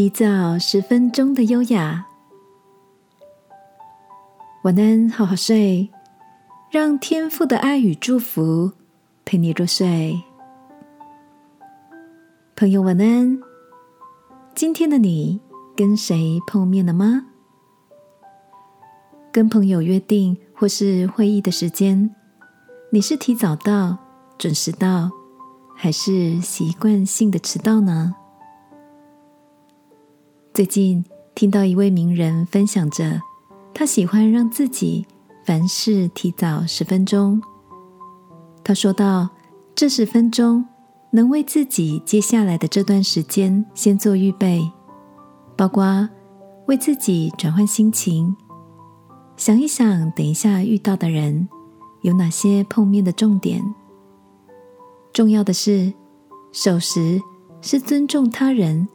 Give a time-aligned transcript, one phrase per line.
[0.00, 2.06] 提早十分钟的优雅。
[4.62, 5.90] 晚安，好好睡，
[6.70, 8.72] 让天父的爱与祝福
[9.26, 10.18] 陪你入睡。
[12.56, 13.38] 朋友，晚安。
[14.54, 15.38] 今天的你
[15.76, 17.26] 跟谁碰面了吗？
[19.30, 22.16] 跟朋友约定或是会议的时间，
[22.90, 23.98] 你是提早到、
[24.38, 25.10] 准时到，
[25.76, 28.14] 还是习惯性的迟到呢？
[30.52, 33.20] 最近听到一位名人分享着，
[33.72, 35.06] 他喜欢让自己
[35.44, 37.40] 凡事提早十分钟。
[38.64, 39.28] 他说道
[39.76, 40.66] ：“这十分钟
[41.12, 44.68] 能为自己接下来的这段时间先做预备，
[45.56, 46.08] 包括
[46.66, 48.36] 为自己转换心情，
[49.36, 51.48] 想一想等一下遇到的人
[52.02, 53.62] 有哪些碰面的重点。
[55.12, 55.92] 重要的是，
[56.50, 57.22] 守时
[57.62, 58.88] 是尊重他人。”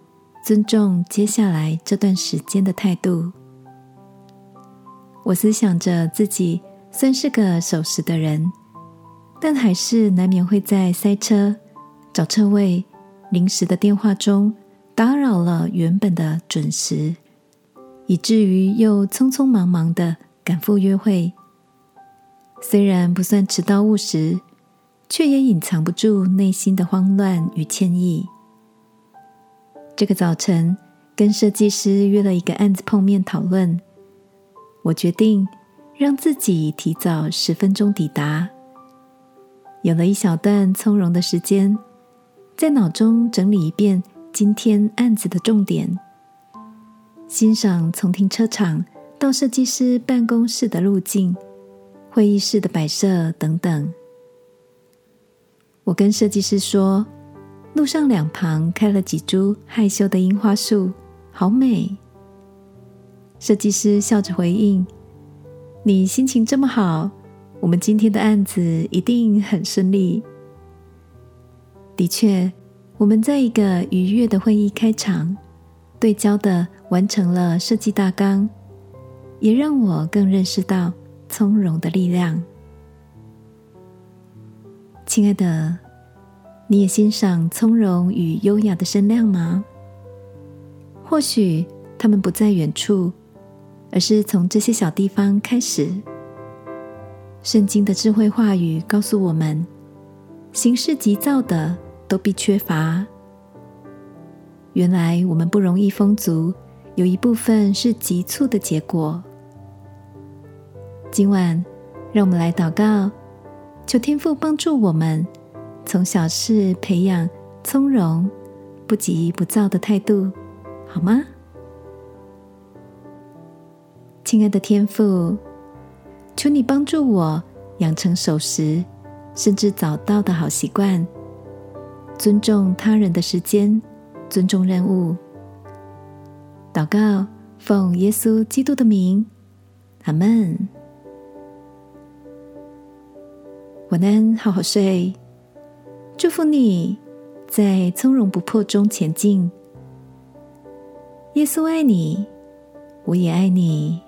[0.45, 3.31] 尊重接下来这段时间的态度。
[5.23, 8.45] 我思想着自己算是个守时的人，
[9.41, 11.55] 但还是难免会在塞车、
[12.13, 12.85] 找车位、
[13.31, 14.53] 临时的电话中
[14.93, 17.15] 打扰了原本的准时，
[18.05, 21.33] 以至于又匆匆忙忙的赶赴约会。
[22.61, 24.39] 虽然不算迟到误时，
[25.09, 28.27] 却也隐藏不住内心的慌乱与歉意。
[29.97, 30.75] 这个早晨，
[31.15, 33.79] 跟设计师约了一个案子碰面讨论。
[34.83, 35.47] 我决定
[35.97, 38.49] 让自己提早十分钟抵达，
[39.83, 41.77] 有了一小段从容的时间，
[42.57, 45.97] 在脑中整理一遍今天案子的重点，
[47.29, 48.83] 欣赏从停车场
[49.17, 51.33] 到设计师办公室的路径、
[52.11, 53.93] 会议室的摆设等等。
[55.85, 57.05] 我跟设计师说。
[57.75, 60.89] 路上两旁开了几株害羞的樱花树，
[61.29, 61.93] 好美。
[63.37, 64.87] 设计师笑着回应
[65.83, 67.11] ：“你心情这么好，
[67.59, 68.61] 我们今天的案子
[68.91, 70.23] 一定很顺利。”
[71.97, 72.49] 的确，
[72.97, 75.35] 我们在一个愉悦的会议开场，
[75.99, 78.49] 对焦的完成了设计大纲，
[79.41, 80.93] 也让我更认识到
[81.27, 82.41] 从容的力量。
[85.05, 85.84] 亲爱的。
[86.67, 89.63] 你也欣赏从容与优雅的声量吗？
[91.03, 91.63] 或许
[91.97, 93.11] 他们不在远处，
[93.91, 95.87] 而是从这些小地方开始。
[97.43, 99.63] 圣经的智慧话语告诉我们：
[100.53, 101.77] 行事急躁的
[102.07, 103.05] 都必缺乏。
[104.73, 106.51] 原来我们不容易丰足，
[106.95, 109.23] 有一部分是急促的结果。
[111.11, 111.63] 今晚，
[112.11, 113.11] 让我们来祷告，
[113.85, 115.25] 求天父帮助我们。
[115.85, 117.29] 从小事培养
[117.63, 118.29] 从容、
[118.87, 120.31] 不急不躁的态度，
[120.87, 121.23] 好吗？
[124.23, 125.37] 亲爱的天父，
[126.35, 127.41] 求你帮助我
[127.77, 128.83] 养成守时
[129.35, 131.05] 甚至早到的好习惯，
[132.17, 133.79] 尊重他人的时间，
[134.27, 135.15] 尊重任务。
[136.73, 137.27] 祷告，
[137.59, 139.25] 奉耶稣基督的名，
[140.05, 140.67] 阿门。
[143.91, 145.13] 晚安，好好睡。
[146.17, 146.97] 祝福你
[147.47, 149.51] 在从容不迫中前进。
[151.33, 152.25] 耶稣爱你，
[153.03, 154.01] 我也爱你。